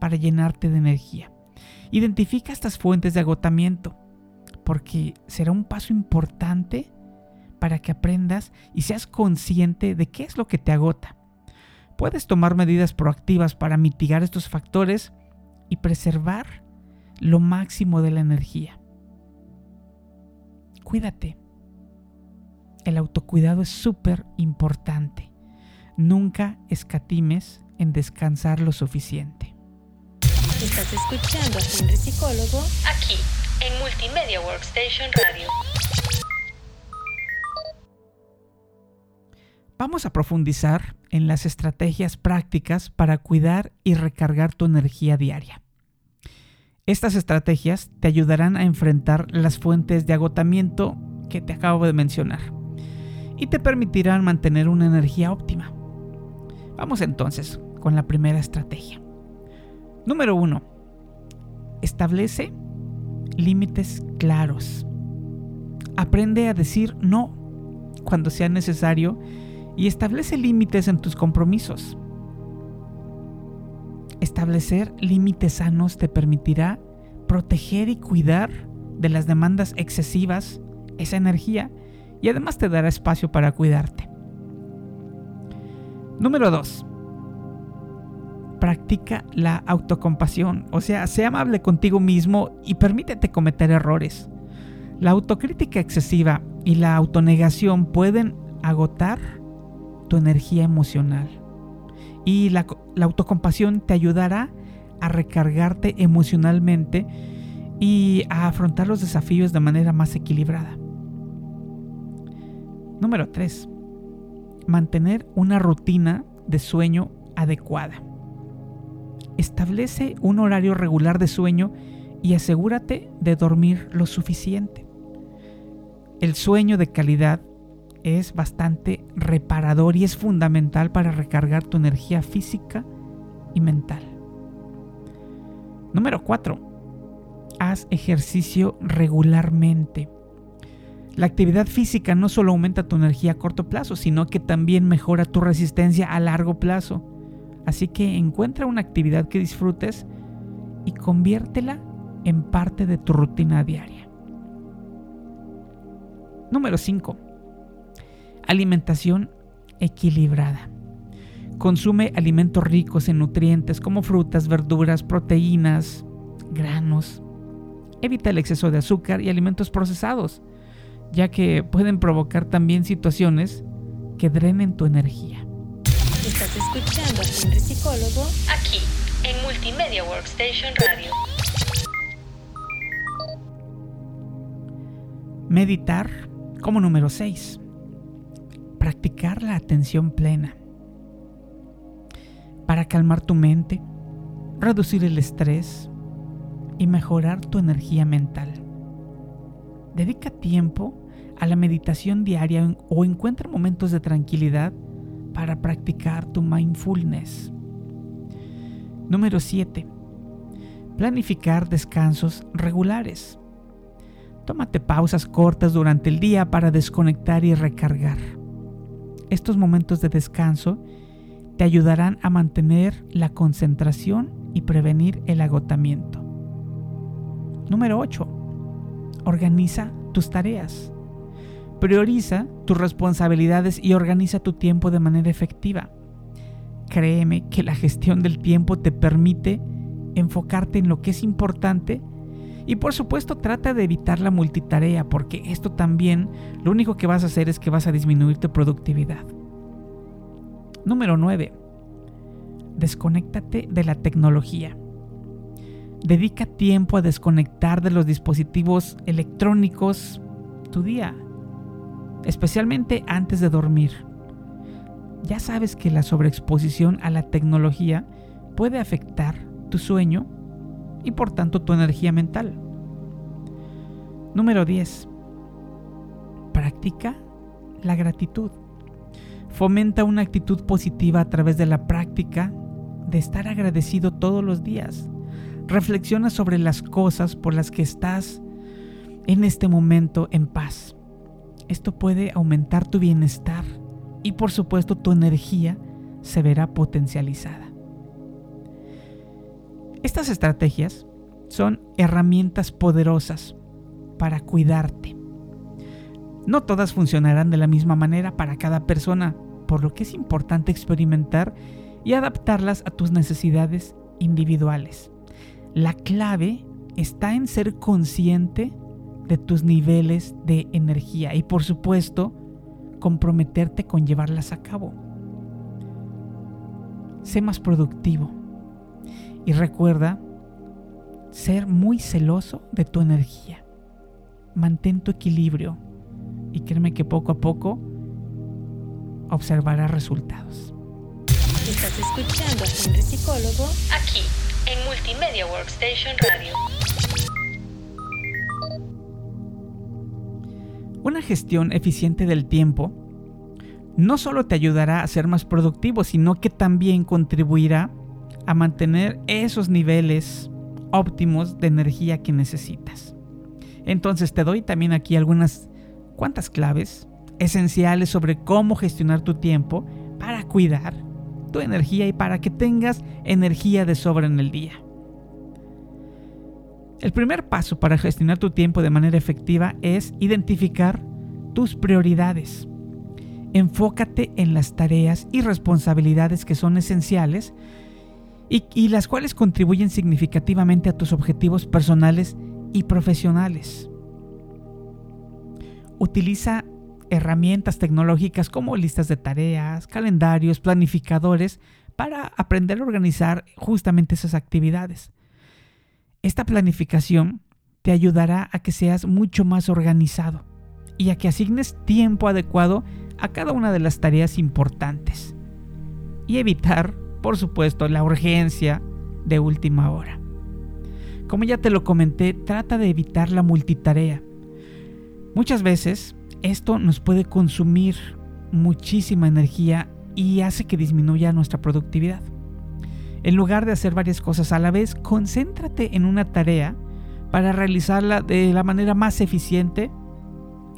para 0.00 0.16
llenarte 0.16 0.70
de 0.70 0.78
energía. 0.78 1.30
Identifica 1.90 2.52
estas 2.52 2.78
fuentes 2.78 3.14
de 3.14 3.20
agotamiento, 3.20 3.96
porque 4.64 5.14
será 5.26 5.52
un 5.52 5.64
paso 5.64 5.92
importante 5.92 6.92
para 7.58 7.78
que 7.78 7.92
aprendas 7.92 8.52
y 8.74 8.82
seas 8.82 9.06
consciente 9.06 9.94
de 9.94 10.08
qué 10.08 10.24
es 10.24 10.36
lo 10.36 10.46
que 10.46 10.58
te 10.58 10.72
agota. 10.72 11.16
Puedes 11.96 12.26
tomar 12.26 12.54
medidas 12.54 12.94
proactivas 12.94 13.54
para 13.54 13.76
mitigar 13.76 14.22
estos 14.22 14.48
factores 14.48 15.12
y 15.68 15.76
preservar 15.78 16.62
lo 17.20 17.40
máximo 17.40 18.02
de 18.02 18.10
la 18.10 18.20
energía. 18.20 18.78
Cuídate 20.84 21.36
el 22.88 22.96
autocuidado 22.96 23.60
es 23.60 23.68
súper 23.68 24.24
importante. 24.38 25.30
Nunca 25.98 26.58
escatimes 26.70 27.60
en 27.78 27.92
descansar 27.92 28.60
lo 28.60 28.72
suficiente. 28.72 29.54
Estás 30.62 30.90
escuchando 30.92 31.58
a 31.58 31.62
Henry 31.62 31.96
Psicólogo 31.96 32.64
aquí 32.86 33.16
en 33.60 33.78
Multimedia 33.80 34.40
Workstation 34.40 35.10
Radio. 35.12 35.48
Vamos 39.78 40.06
a 40.06 40.12
profundizar 40.12 40.96
en 41.10 41.28
las 41.28 41.46
estrategias 41.46 42.16
prácticas 42.16 42.90
para 42.90 43.16
cuidar 43.18 43.70
y 43.84 43.94
recargar 43.94 44.52
tu 44.52 44.64
energía 44.64 45.16
diaria. 45.16 45.62
Estas 46.84 47.14
estrategias 47.14 47.88
te 48.00 48.08
ayudarán 48.08 48.56
a 48.56 48.64
enfrentar 48.64 49.28
las 49.30 49.60
fuentes 49.60 50.04
de 50.04 50.14
agotamiento 50.14 50.98
que 51.30 51.40
te 51.40 51.52
acabo 51.52 51.86
de 51.86 51.92
mencionar 51.92 52.40
y 53.36 53.46
te 53.46 53.60
permitirán 53.60 54.24
mantener 54.24 54.68
una 54.68 54.86
energía 54.86 55.30
óptima. 55.30 55.72
Vamos 56.76 57.00
entonces 57.00 57.60
con 57.78 57.94
la 57.94 58.08
primera 58.08 58.40
estrategia. 58.40 59.00
Número 60.06 60.34
1. 60.34 60.60
Establece 61.82 62.52
límites 63.36 64.02
claros. 64.18 64.84
Aprende 65.96 66.48
a 66.48 66.54
decir 66.54 66.96
no 67.00 67.92
cuando 68.02 68.30
sea 68.30 68.48
necesario 68.48 69.20
y 69.78 69.86
establece 69.86 70.36
límites 70.36 70.88
en 70.88 70.98
tus 70.98 71.14
compromisos. 71.14 71.96
Establecer 74.20 74.92
límites 74.98 75.54
sanos 75.54 75.96
te 75.96 76.08
permitirá 76.08 76.80
proteger 77.28 77.88
y 77.88 77.94
cuidar 77.94 78.50
de 78.98 79.08
las 79.08 79.28
demandas 79.28 79.74
excesivas, 79.76 80.60
esa 80.98 81.16
energía 81.16 81.70
y 82.20 82.28
además 82.28 82.58
te 82.58 82.68
dará 82.68 82.88
espacio 82.88 83.30
para 83.30 83.52
cuidarte. 83.52 84.10
Número 86.18 86.50
2. 86.50 86.84
Practica 88.58 89.24
la 89.32 89.62
autocompasión, 89.64 90.66
o 90.72 90.80
sea, 90.80 91.06
sé 91.06 91.24
amable 91.24 91.62
contigo 91.62 92.00
mismo 92.00 92.58
y 92.64 92.74
permítete 92.74 93.30
cometer 93.30 93.70
errores. 93.70 94.28
La 94.98 95.12
autocrítica 95.12 95.78
excesiva 95.78 96.42
y 96.64 96.74
la 96.74 96.96
autonegación 96.96 97.86
pueden 97.92 98.34
agotar 98.64 99.37
tu 100.08 100.16
energía 100.16 100.64
emocional. 100.64 101.28
Y 102.24 102.50
la, 102.50 102.66
autocompasión 103.00 103.80
te 103.80 103.94
ayudará 103.94 104.50
a 105.00 105.08
recargarte 105.08 105.94
emocionalmente 105.98 107.06
y 107.80 108.24
a 108.28 108.48
afrontar 108.48 108.88
los 108.88 109.00
desafíos 109.00 109.52
de 109.52 109.60
manera 109.60 109.92
más 109.92 110.14
equilibrada. 110.14 110.76
Número 113.00 113.28
3. 113.28 113.68
Mantener 114.66 115.26
una 115.36 115.58
rutina 115.58 116.24
de 116.46 116.58
sueño 116.58 117.10
adecuada. 117.36 118.02
Establece 119.36 120.16
un 120.20 120.40
horario 120.40 120.74
regular 120.74 121.18
de 121.20 121.28
sueño 121.28 121.72
y 122.22 122.34
asegúrate 122.34 123.08
de 123.20 123.36
dormir 123.36 123.88
lo 123.92 124.06
suficiente. 124.06 124.84
El 126.20 126.34
sueño 126.34 126.76
de 126.76 126.88
calidad 126.88 127.40
es 128.16 128.32
bastante 128.32 129.04
reparador 129.14 129.96
y 129.96 130.04
es 130.04 130.16
fundamental 130.16 130.90
para 130.90 131.10
recargar 131.10 131.64
tu 131.64 131.76
energía 131.76 132.22
física 132.22 132.84
y 133.54 133.60
mental. 133.60 134.02
Número 135.92 136.22
4. 136.24 136.58
Haz 137.58 137.86
ejercicio 137.90 138.78
regularmente. 138.80 140.08
La 141.16 141.26
actividad 141.26 141.66
física 141.66 142.14
no 142.14 142.28
solo 142.28 142.52
aumenta 142.52 142.86
tu 142.86 142.96
energía 142.96 143.32
a 143.32 143.38
corto 143.38 143.68
plazo, 143.68 143.96
sino 143.96 144.26
que 144.26 144.38
también 144.38 144.86
mejora 144.86 145.24
tu 145.24 145.40
resistencia 145.40 146.06
a 146.06 146.20
largo 146.20 146.60
plazo. 146.60 147.04
Así 147.66 147.88
que 147.88 148.16
encuentra 148.16 148.66
una 148.66 148.80
actividad 148.80 149.28
que 149.28 149.40
disfrutes 149.40 150.06
y 150.84 150.92
conviértela 150.92 151.80
en 152.24 152.44
parte 152.44 152.86
de 152.86 152.98
tu 152.98 153.12
rutina 153.12 153.64
diaria. 153.64 154.08
Número 156.50 156.78
5. 156.78 157.27
Alimentación 158.48 159.30
equilibrada. 159.78 160.68
Consume 161.58 162.12
alimentos 162.16 162.64
ricos 162.64 163.08
en 163.08 163.18
nutrientes 163.18 163.80
como 163.80 164.02
frutas, 164.02 164.48
verduras, 164.48 165.04
proteínas, 165.04 166.04
granos. 166.50 167.22
Evita 168.02 168.30
el 168.30 168.38
exceso 168.38 168.72
de 168.72 168.78
azúcar 168.78 169.20
y 169.20 169.28
alimentos 169.28 169.70
procesados 169.70 170.42
ya 171.12 171.28
que 171.28 171.62
pueden 171.62 171.98
provocar 172.00 172.44
también 172.44 172.84
situaciones 172.84 173.64
que 174.18 174.30
drenen 174.30 174.76
tu 174.76 174.86
energía. 174.86 175.44
Estás 176.26 176.54
escuchando 176.56 177.22
a 177.22 177.24
Henry 177.24 177.60
Psicólogo 177.60 178.26
aquí 178.50 178.80
en 179.24 179.42
Multimedia 179.42 180.04
Workstation 180.04 180.74
Radio. 180.76 181.12
Meditar 185.48 186.10
como 186.60 186.80
número 186.80 187.08
6. 187.08 187.60
Practicar 188.78 189.42
la 189.42 189.56
atención 189.56 190.10
plena. 190.10 190.56
Para 192.66 192.84
calmar 192.84 193.20
tu 193.20 193.34
mente, 193.34 193.80
reducir 194.60 195.04
el 195.04 195.18
estrés 195.18 195.90
y 196.78 196.86
mejorar 196.86 197.40
tu 197.40 197.58
energía 197.58 198.04
mental. 198.04 198.52
Dedica 199.94 200.30
tiempo 200.30 201.08
a 201.38 201.46
la 201.46 201.56
meditación 201.56 202.24
diaria 202.24 202.76
o 202.88 203.04
encuentra 203.04 203.48
momentos 203.48 203.90
de 203.90 204.00
tranquilidad 204.00 204.72
para 205.34 205.60
practicar 205.60 206.24
tu 206.26 206.42
mindfulness. 206.42 207.52
Número 209.08 209.40
7. 209.40 209.86
Planificar 210.96 211.68
descansos 211.68 212.46
regulares. 212.52 213.38
Tómate 214.44 214.80
pausas 214.80 215.26
cortas 215.26 215.72
durante 215.72 216.10
el 216.10 216.20
día 216.20 216.50
para 216.50 216.70
desconectar 216.70 217.44
y 217.44 217.54
recargar. 217.54 218.37
Estos 219.30 219.56
momentos 219.56 220.00
de 220.00 220.08
descanso 220.08 220.78
te 221.56 221.64
ayudarán 221.64 222.18
a 222.22 222.30
mantener 222.30 223.04
la 223.10 223.30
concentración 223.30 224.30
y 224.54 224.62
prevenir 224.62 225.22
el 225.26 225.40
agotamiento. 225.40 226.22
Número 227.68 227.98
8 227.98 228.26
Organiza 229.24 229.92
tus 230.14 230.30
tareas. 230.30 230.92
Prioriza 231.80 232.46
tus 232.64 232.78
responsabilidades 232.78 233.78
y 233.82 233.92
organiza 233.92 234.40
tu 234.40 234.54
tiempo 234.54 234.90
de 234.90 235.00
manera 235.00 235.30
efectiva. 235.30 235.90
Créeme 236.88 237.48
que 237.50 237.62
la 237.62 237.74
gestión 237.74 238.20
del 238.20 238.38
tiempo 238.38 238.78
te 238.78 238.90
permite 238.90 239.60
enfocarte 240.14 240.78
en 240.78 240.88
lo 240.88 241.02
que 241.02 241.10
es 241.10 241.22
importante 241.22 242.00
y 242.68 242.76
por 242.76 242.92
supuesto 242.92 243.38
trata 243.38 243.72
de 243.72 243.82
evitar 243.82 244.20
la 244.20 244.30
multitarea 244.30 245.08
porque 245.08 245.40
esto 245.46 245.72
también 245.72 246.28
lo 246.62 246.70
único 246.70 246.98
que 246.98 247.06
vas 247.06 247.24
a 247.24 247.28
hacer 247.28 247.48
es 247.48 247.58
que 247.58 247.70
vas 247.70 247.86
a 247.86 247.92
disminuir 247.92 248.36
tu 248.36 248.52
productividad. 248.52 249.24
Número 250.84 251.16
9. 251.16 251.50
Desconéctate 252.76 253.66
de 253.70 253.84
la 253.84 253.94
tecnología. 253.94 254.76
Dedica 256.04 256.44
tiempo 256.44 256.98
a 256.98 257.02
desconectar 257.02 257.80
de 257.80 257.90
los 257.90 258.04
dispositivos 258.04 258.98
electrónicos 259.06 260.20
tu 260.70 260.82
día, 260.82 261.16
especialmente 262.24 263.02
antes 263.06 263.40
de 263.40 263.48
dormir. 263.48 263.92
Ya 265.22 265.40
sabes 265.40 265.74
que 265.74 265.90
la 265.90 266.02
sobreexposición 266.02 266.98
a 267.00 267.08
la 267.08 267.30
tecnología 267.30 268.06
puede 268.56 268.78
afectar 268.78 269.36
tu 269.70 269.78
sueño 269.78 270.37
y 271.04 271.12
por 271.12 271.30
tanto 271.30 271.62
tu 271.62 271.72
energía 271.72 272.12
mental. 272.12 272.54
Número 274.34 274.64
10. 274.64 275.08
Practica 276.52 277.16
la 277.82 277.96
gratitud. 277.96 278.50
Fomenta 279.48 280.04
una 280.04 280.22
actitud 280.22 280.64
positiva 280.64 281.20
a 281.20 281.28
través 281.28 281.56
de 281.56 281.66
la 281.66 281.86
práctica 281.86 282.52
de 283.08 283.18
estar 283.18 283.48
agradecido 283.48 284.12
todos 284.12 284.44
los 284.44 284.62
días. 284.62 285.08
Reflexiona 285.66 286.30
sobre 286.30 286.58
las 286.58 286.82
cosas 286.82 287.36
por 287.36 287.54
las 287.54 287.70
que 287.70 287.82
estás 287.82 288.42
en 289.26 289.44
este 289.44 289.68
momento 289.68 290.28
en 290.30 290.46
paz. 290.46 290.96
Esto 291.68 291.98
puede 291.98 292.32
aumentar 292.34 292.86
tu 292.86 292.98
bienestar 292.98 293.64
y 294.22 294.32
por 294.32 294.50
supuesto 294.50 294.96
tu 294.96 295.12
energía 295.12 295.78
se 296.22 296.42
verá 296.42 296.72
potencializada. 296.74 297.67
Estas 300.08 300.30
estrategias 300.30 301.06
son 301.50 301.82
herramientas 301.98 302.72
poderosas 302.72 303.54
para 304.18 304.40
cuidarte. 304.40 305.14
No 306.46 306.62
todas 306.62 306.94
funcionarán 306.94 307.50
de 307.50 307.58
la 307.58 307.66
misma 307.66 307.94
manera 307.94 308.34
para 308.34 308.56
cada 308.56 308.86
persona, 308.86 309.36
por 309.66 309.82
lo 309.82 309.92
que 309.92 310.04
es 310.04 310.14
importante 310.14 310.72
experimentar 310.72 311.54
y 312.04 312.14
adaptarlas 312.14 312.82
a 312.86 312.90
tus 312.90 313.12
necesidades 313.12 313.94
individuales. 314.18 315.10
La 315.74 315.92
clave 315.92 316.64
está 316.96 317.34
en 317.34 317.46
ser 317.46 317.74
consciente 317.74 318.72
de 319.26 319.36
tus 319.36 319.62
niveles 319.62 320.34
de 320.46 320.68
energía 320.72 321.34
y 321.34 321.42
por 321.42 321.64
supuesto 321.64 322.32
comprometerte 322.98 323.84
con 323.84 324.06
llevarlas 324.06 324.52
a 324.52 324.62
cabo. 324.62 324.94
Sé 327.24 327.42
más 327.42 327.60
productivo 327.60 328.37
y 329.48 329.54
recuerda 329.54 330.20
ser 331.30 331.66
muy 331.66 331.98
celoso 332.00 332.60
de 332.70 332.84
tu 332.84 333.00
energía. 333.00 333.64
Mantén 334.54 335.00
tu 335.00 335.10
equilibrio 335.10 335.78
y 336.52 336.60
créeme 336.60 336.92
que 336.92 337.06
poco 337.06 337.32
a 337.32 337.40
poco 337.40 337.78
observarás 339.30 339.90
resultados. 339.90 340.74
Estás 341.66 341.98
escuchando 341.98 342.62
a 342.62 342.66
Henry 342.66 343.00
Psicólogo 343.00 343.64
aquí 343.90 344.20
en 344.66 344.84
Multimedia 344.84 345.46
Workstation 345.46 346.14
Radio. 346.18 346.52
Una 351.02 351.22
gestión 351.22 351.72
eficiente 351.72 352.26
del 352.26 352.44
tiempo 352.44 352.92
no 353.96 354.18
solo 354.18 354.44
te 354.44 354.56
ayudará 354.56 355.02
a 355.02 355.06
ser 355.06 355.26
más 355.26 355.46
productivo, 355.46 356.04
sino 356.04 356.34
que 356.34 356.50
también 356.50 357.04
contribuirá 357.04 357.90
a 358.48 358.54
mantener 358.54 359.20
esos 359.26 359.68
niveles 359.68 360.50
óptimos 360.90 361.58
de 361.58 361.66
energía 361.66 362.22
que 362.22 362.32
necesitas. 362.32 363.14
Entonces 363.84 364.32
te 364.32 364.42
doy 364.42 364.62
también 364.62 364.94
aquí 364.94 365.16
algunas 365.16 365.68
cuantas 366.16 366.48
claves 366.48 367.06
esenciales 367.38 368.08
sobre 368.08 368.42
cómo 368.42 368.74
gestionar 368.74 369.20
tu 369.20 369.34
tiempo 369.34 369.84
para 370.18 370.44
cuidar 370.44 370.94
tu 371.52 371.60
energía 371.60 372.06
y 372.06 372.14
para 372.14 372.40
que 372.40 372.48
tengas 372.48 373.04
energía 373.24 373.84
de 373.84 373.94
sobra 373.94 374.26
en 374.26 374.40
el 374.40 374.50
día. 374.50 374.72
El 377.00 377.12
primer 377.12 377.50
paso 377.50 377.78
para 377.78 377.98
gestionar 377.98 378.38
tu 378.38 378.48
tiempo 378.48 378.80
de 378.80 378.88
manera 378.88 379.18
efectiva 379.18 379.74
es 379.82 380.14
identificar 380.20 381.02
tus 381.52 381.76
prioridades. 381.76 382.66
Enfócate 383.52 384.32
en 384.36 384.54
las 384.54 384.74
tareas 384.74 385.28
y 385.32 385.42
responsabilidades 385.42 386.46
que 386.46 386.54
son 386.54 386.78
esenciales 386.78 387.52
y, 388.50 388.88
las 388.88 389.08
cuales 389.08 389.34
contribuyen 389.34 389.90
significativamente 389.90 390.88
a 390.88 390.96
tus 390.96 391.12
objetivos 391.12 391.66
personales 391.66 392.36
y 392.72 392.84
profesionales. 392.84 393.90
Utiliza 395.98 396.64
herramientas 397.10 397.78
tecnológicas 397.78 398.48
como 398.50 398.76
listas 398.76 399.08
de 399.08 399.16
tareas, 399.16 399.86
calendarios, 399.86 400.60
planificadores, 400.60 401.60
para 401.96 402.32
aprender 402.36 402.80
a 402.80 402.84
organizar 402.84 403.44
justamente 403.56 404.14
esas 404.14 404.34
actividades. 404.34 405.12
Esta 406.22 406.44
planificación 406.44 407.42
te 407.82 407.90
ayudará 407.90 408.48
a 408.52 408.60
que 408.60 408.72
seas 408.72 409.06
mucho 409.06 409.44
más 409.44 409.68
organizado 409.68 410.44
y 410.96 411.10
a 411.10 411.16
que 411.16 411.28
asignes 411.28 411.76
tiempo 411.84 412.28
adecuado 412.28 412.84
a 413.18 413.28
cada 413.28 413.52
una 413.52 413.72
de 413.72 413.80
las 413.80 414.00
tareas 414.00 414.38
importantes. 414.38 415.34
Y 416.26 416.38
evitar, 416.38 416.94
por 417.20 417.36
supuesto, 417.36 417.88
la 417.88 418.02
urgencia 418.02 418.82
de 419.24 419.38
última 419.38 419.90
hora. 419.90 420.20
Como 421.28 421.44
ya 421.44 421.58
te 421.58 421.70
lo 421.70 421.84
comenté, 421.84 422.32
trata 422.32 422.78
de 422.78 422.88
evitar 422.88 423.30
la 423.30 423.42
multitarea. 423.42 424.22
Muchas 425.34 425.62
veces 425.62 426.16
esto 426.42 426.78
nos 426.78 427.00
puede 427.00 427.24
consumir 427.24 427.96
muchísima 428.50 429.28
energía 429.28 429.90
y 430.14 430.40
hace 430.40 430.64
que 430.64 430.76
disminuya 430.76 431.32
nuestra 431.32 431.60
productividad. 431.60 432.22
En 433.22 433.34
lugar 433.34 433.66
de 433.66 433.72
hacer 433.72 433.94
varias 433.94 434.20
cosas 434.20 434.52
a 434.52 434.58
la 434.58 434.70
vez, 434.70 434.94
concéntrate 434.94 435.96
en 435.96 436.04
una 436.04 436.32
tarea 436.32 436.76
para 437.30 437.52
realizarla 437.52 438.22
de 438.22 438.52
la 438.52 438.62
manera 438.62 438.94
más 438.94 439.20
eficiente 439.20 439.90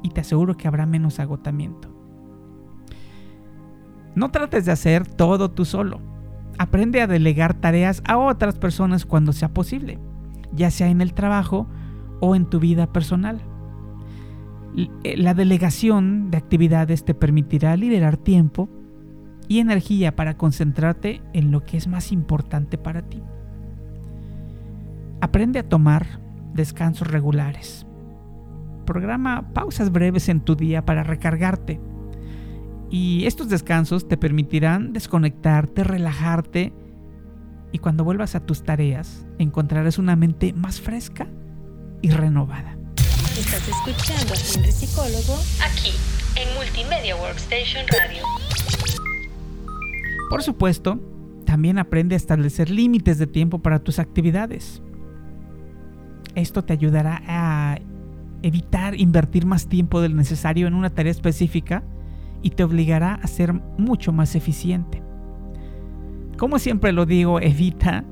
y 0.02 0.10
te 0.10 0.22
aseguro 0.22 0.56
que 0.56 0.66
habrá 0.66 0.86
menos 0.86 1.20
agotamiento. 1.20 1.88
No 4.14 4.30
trates 4.30 4.64
de 4.66 4.72
hacer 4.72 5.06
todo 5.06 5.50
tú 5.50 5.64
solo. 5.64 6.00
Aprende 6.60 7.00
a 7.00 7.06
delegar 7.06 7.54
tareas 7.54 8.02
a 8.06 8.18
otras 8.18 8.58
personas 8.58 9.06
cuando 9.06 9.32
sea 9.32 9.48
posible, 9.48 9.98
ya 10.52 10.70
sea 10.70 10.88
en 10.88 11.00
el 11.00 11.14
trabajo 11.14 11.66
o 12.20 12.36
en 12.36 12.44
tu 12.44 12.60
vida 12.60 12.92
personal. 12.92 13.40
Eh, 14.76 15.16
la 15.16 15.32
delegación 15.32 16.30
de 16.30 16.36
actividades 16.36 17.06
te 17.06 17.14
permitirá 17.14 17.74
liberar 17.78 18.18
tiempo 18.18 18.68
y 19.48 19.60
energía 19.60 20.14
para 20.14 20.36
concentrarte 20.36 21.22
en 21.32 21.50
lo 21.50 21.64
que 21.64 21.78
es 21.78 21.88
más 21.88 22.12
importante 22.12 22.76
para 22.76 23.08
ti. 23.08 23.22
Aprende 25.22 25.60
a 25.60 25.66
tomar 25.66 26.20
descansos 26.52 27.08
regulares. 27.08 27.86
Programa 28.84 29.54
pausas 29.54 29.90
breves 29.90 30.28
en 30.28 30.42
tu 30.42 30.56
día 30.56 30.84
para 30.84 31.04
recargarte. 31.04 31.80
Y 32.90 33.24
estos 33.26 33.48
descansos 33.48 34.08
te 34.08 34.16
permitirán 34.16 34.92
desconectarte, 34.92 35.84
relajarte 35.84 36.72
y 37.70 37.78
cuando 37.78 38.02
vuelvas 38.02 38.34
a 38.34 38.40
tus 38.40 38.64
tareas 38.64 39.26
encontrarás 39.38 39.98
una 39.98 40.16
mente 40.16 40.52
más 40.52 40.80
fresca 40.80 41.28
y 42.02 42.10
renovada. 42.10 42.76
Estás 43.38 43.62
escuchando 43.68 44.34
a 44.34 44.36
Henry 44.36 44.72
Psicólogo 44.72 45.38
aquí 45.62 45.92
en 46.34 46.52
Multimedia 46.56 47.14
Workstation 47.14 47.86
Radio. 47.86 48.24
Por 50.28 50.42
supuesto, 50.42 51.00
también 51.44 51.78
aprende 51.78 52.16
a 52.16 52.16
establecer 52.16 52.70
límites 52.70 53.18
de 53.18 53.28
tiempo 53.28 53.60
para 53.60 53.78
tus 53.78 54.00
actividades. 54.00 54.82
Esto 56.34 56.64
te 56.64 56.72
ayudará 56.72 57.22
a 57.26 57.78
evitar 58.42 58.98
invertir 58.98 59.46
más 59.46 59.68
tiempo 59.68 60.00
del 60.00 60.16
necesario 60.16 60.66
en 60.66 60.74
una 60.74 60.90
tarea 60.90 61.12
específica 61.12 61.84
y 62.42 62.50
te 62.50 62.64
obligará 62.64 63.14
a 63.14 63.26
ser 63.26 63.52
mucho 63.52 64.12
más 64.12 64.34
eficiente. 64.34 65.02
Como 66.36 66.58
siempre 66.58 66.92
lo 66.92 67.06
digo, 67.06 67.40
evita 67.40 68.04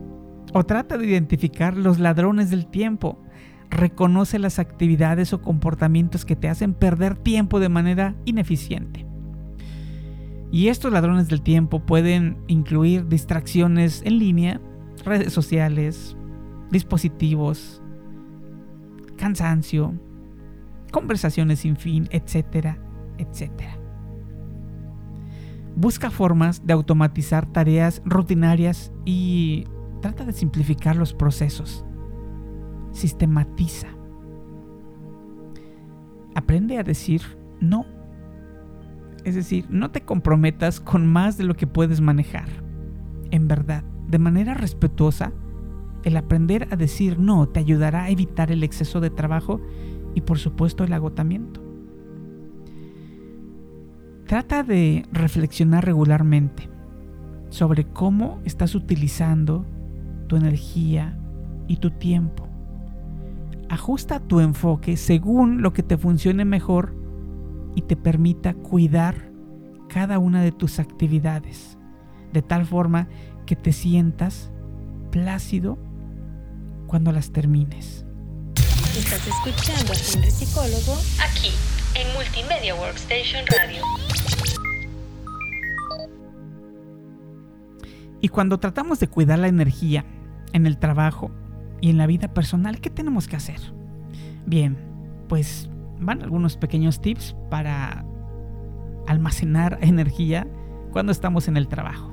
o 0.53 0.65
trata 0.65 0.99
de 0.99 1.07
identificar 1.07 1.77
los 1.77 1.99
ladrones 1.99 2.51
del 2.51 2.67
tiempo. 2.67 3.23
Reconoce 3.71 4.39
las 4.39 4.59
actividades 4.59 5.33
o 5.33 5.43
comportamientos 5.43 6.25
que 6.25 6.37
te 6.37 6.49
hacen 6.49 6.75
perder 6.75 7.17
tiempo 7.17 7.61
de 7.61 7.69
manera 7.69 8.15
ineficiente. 8.25 9.07
Y 10.51 10.69
estos 10.69 10.93
ladrones 10.93 11.29
del 11.29 11.43
tiempo 11.43 11.81
pueden 11.81 12.39
incluir 12.47 13.07
distracciones 13.09 14.03
en 14.05 14.19
línea, 14.19 14.61
redes 15.05 15.33
sociales, 15.33 16.17
dispositivos, 16.71 17.83
cansancio, 19.17 19.95
conversaciones 20.91 21.61
sin 21.61 21.77
fin, 21.77 22.09
etcétera, 22.11 22.79
etcétera. 23.19 23.78
Busca 25.79 26.11
formas 26.11 26.67
de 26.67 26.73
automatizar 26.73 27.47
tareas 27.47 28.03
rutinarias 28.05 28.91
y 29.05 29.65
trata 30.03 30.25
de 30.25 30.33
simplificar 30.33 30.97
los 30.97 31.15
procesos. 31.15 31.85
Sistematiza. 32.91 33.87
Aprende 36.35 36.79
a 36.79 36.83
decir 36.83 37.23
no 37.61 37.87
es 39.25 39.37
decir, 39.37 39.67
no 39.69 39.93
te 39.93 40.01
comprometas 40.01 40.81
con 40.81 41.07
más 41.07 41.39
de 41.39 41.45
lo 41.45 41.55
que 41.55 41.69
puedes 41.69 42.01
manejar. 42.01 42.49
En 43.31 43.47
verdad, 43.47 43.85
de 44.09 44.19
manera 44.19 44.55
respetuosa, 44.55 45.33
el 46.03 46.17
aprender 46.17 46.67
a 46.73 46.77
decir 46.77 47.21
no 47.21 47.49
te 47.49 47.61
ayudará 47.61 48.05
a 48.05 48.11
evitar 48.11 48.51
el 48.51 48.65
exceso 48.65 48.99
de 48.99 49.11
trabajo 49.11 49.61
y 50.17 50.23
por 50.23 50.39
supuesto 50.39 50.83
el 50.83 50.93
agotamiento. 50.93 51.68
Trata 54.29 54.63
de 54.63 55.07
reflexionar 55.11 55.87
regularmente 55.87 56.69
sobre 57.49 57.85
cómo 57.85 58.43
estás 58.45 58.75
utilizando 58.75 59.65
tu 60.27 60.37
energía 60.37 61.19
y 61.67 61.79
tu 61.79 61.93
tiempo. 61.93 62.47
Ajusta 63.71 64.21
tu 64.21 64.41
enfoque 64.41 64.99
según 64.99 65.63
lo 65.63 65.73
que 65.73 65.83
te 65.83 65.97
funcione 65.97 66.45
mejor 66.45 66.95
y 67.75 67.81
te 67.81 67.97
permita 67.97 68.53
cuidar 68.53 69.33
cada 69.89 70.19
una 70.19 70.43
de 70.43 70.53
tus 70.53 70.79
actividades, 70.79 71.79
de 72.35 72.43
tal 72.43 72.67
forma 72.67 73.09
que 73.47 73.57
te 73.57 73.73
sientas 73.73 74.51
plácido 75.11 75.79
cuando 76.87 77.13
las 77.13 77.31
termines. 77.33 78.05
Estás 78.95 79.27
escuchando 79.27 79.93
a 79.93 79.97
Psicólogo 79.97 80.99
aquí 81.19 81.49
en 81.99 82.15
Multimedia 82.15 82.75
Workstation 82.77 83.45
Radio. 83.47 83.83
Y 88.21 88.29
cuando 88.29 88.59
tratamos 88.59 89.01
de 89.01 89.09
cuidar 89.09 89.41
la 89.41 89.49
energía 89.49 90.05
en 90.53 90.67
el 90.67 90.79
trabajo 90.79 91.31
y 91.81 91.91
en 91.91 91.99
la 91.99 92.07
vida 92.07 92.33
personal, 92.33 92.81
¿qué 92.81 92.91
tenemos 92.91 93.27
que 93.27 93.37
hacer? 93.37 93.61
Bien, 94.47 94.77
pues 95.29 95.69
van 95.99 96.23
algunos 96.23 96.57
pequeños 96.57 97.01
tips 97.01 97.35
para 97.51 98.05
almacenar 99.09 99.79
energía 99.83 100.47
cuando 100.93 101.11
estamos 101.11 101.49
en 101.49 101.57
el 101.57 101.67
trabajo. 101.67 102.13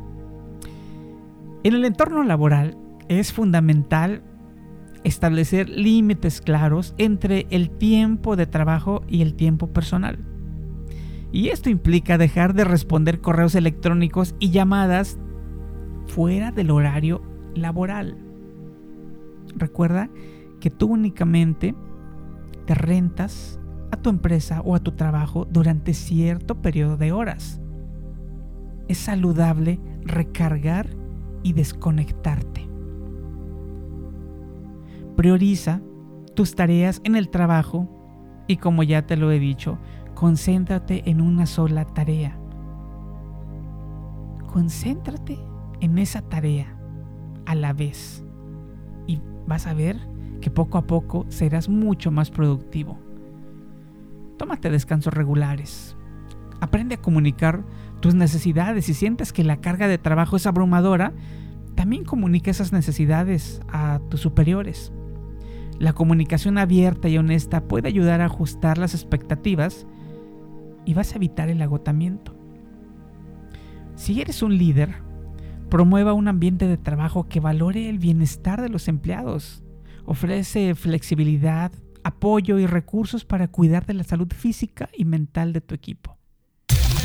En 1.64 1.74
el 1.76 1.86
entorno 1.86 2.24
laboral 2.24 2.78
es 3.08 3.34
fundamental 3.34 4.24
establecer 5.06 5.70
límites 5.70 6.42
claros 6.42 6.96
entre 6.98 7.46
el 7.52 7.70
tiempo 7.70 8.36
de 8.36 8.48
trabajo 8.48 9.04
y 9.08 9.22
el 9.22 9.36
tiempo 9.36 9.68
personal. 9.68 10.18
Y 11.32 11.50
esto 11.50 11.70
implica 11.70 12.18
dejar 12.18 12.56
de 12.56 12.64
responder 12.64 13.22
correos 13.22 13.56
electrónicos 13.56 14.36
y 14.40 14.50
llamadas 14.50 15.20
fuera 16.08 16.52
del 16.52 16.72
horario 16.72 17.22
laboral. 17.54 18.18
Recuerda 19.56 20.10
que 20.60 20.72
tú 20.72 20.88
únicamente 20.88 21.76
te 22.66 22.74
rentas 22.74 23.60
a 23.92 23.98
tu 23.98 24.10
empresa 24.10 24.62
o 24.62 24.76
a 24.76 24.80
tu 24.80 24.94
trabajo 24.94 25.46
durante 25.46 25.94
cierto 25.94 26.62
periodo 26.62 26.98
de 26.98 27.12
horas. 27.12 27.62
Es 28.88 28.98
saludable 28.98 29.80
recargar 30.04 30.88
y 31.44 31.54
desconectarte. 31.54 32.75
Prioriza 35.16 35.82
tus 36.36 36.56
tareas 36.56 37.02
en 37.04 37.16
el 37.16 37.30
trabajo 37.30 37.90
y 38.48 38.58
como 38.58 38.84
ya 38.84 39.06
te 39.06 39.18
lo 39.18 39.32
he 39.32 39.40
dicho, 39.40 39.78
concéntrate 40.14 41.10
en 41.10 41.22
una 41.22 41.46
sola 41.46 41.86
tarea. 41.86 42.38
Concéntrate 44.48 45.40
en 45.82 45.98
esa 45.98 46.22
tarea 46.22 46.78
a 47.46 47.56
la 47.56 47.74
vez 47.74 48.24
y 49.08 49.22
vas 49.48 49.68
a 49.68 49.74
ver 49.74 49.98
que 50.42 50.50
poco 50.52 50.78
a 50.78 50.86
poco 50.86 51.26
serás 51.30 51.70
mucho 51.70 52.12
más 52.12 52.30
productivo. 52.30 53.00
Tómate 54.38 54.70
descansos 54.70 55.14
regulares. 55.14 55.96
Aprende 56.62 56.96
a 56.96 57.02
comunicar 57.02 57.64
tus 58.00 58.16
necesidades. 58.16 58.86
Si 58.86 58.94
sientes 58.94 59.34
que 59.34 59.44
la 59.44 59.58
carga 59.58 59.88
de 59.88 59.98
trabajo 59.98 60.36
es 60.36 60.46
abrumadora, 60.46 61.14
también 61.76 62.06
comunica 62.06 62.52
esas 62.52 62.72
necesidades 62.72 63.62
a 63.70 64.00
tus 64.10 64.22
superiores. 64.22 64.94
La 65.80 65.94
comunicación 65.94 66.58
abierta 66.58 67.10
y 67.10 67.18
honesta 67.18 67.68
puede 67.68 67.88
ayudar 67.88 68.22
a 68.22 68.26
ajustar 68.26 68.78
las 68.78 68.94
expectativas 68.94 69.86
y 70.86 70.94
vas 70.94 71.14
a 71.14 71.16
evitar 71.18 71.50
el 71.50 71.62
agotamiento. 71.62 72.36
Si 73.96 74.22
eres 74.22 74.42
un 74.42 74.58
líder, 74.58 74.96
promueva 75.70 76.14
un 76.14 76.28
ambiente 76.28 76.68
de 76.68 76.78
trabajo 76.78 77.28
que 77.28 77.40
valore 77.40 77.90
el 77.90 78.00
bienestar 78.00 78.62
de 78.62 78.70
los 78.70 78.88
empleados. 78.88 79.64
Ofrece 80.06 80.76
flexibilidad, 80.76 81.72
apoyo 82.04 82.60
y 82.60 82.68
recursos 82.68 83.26
para 83.26 83.48
cuidar 83.48 83.86
de 83.86 83.96
la 83.96 84.04
salud 84.04 84.32
física 84.34 84.90
y 84.96 85.06
mental 85.06 85.54
de 85.54 85.62
tu 85.62 85.76
equipo. 85.76 86.18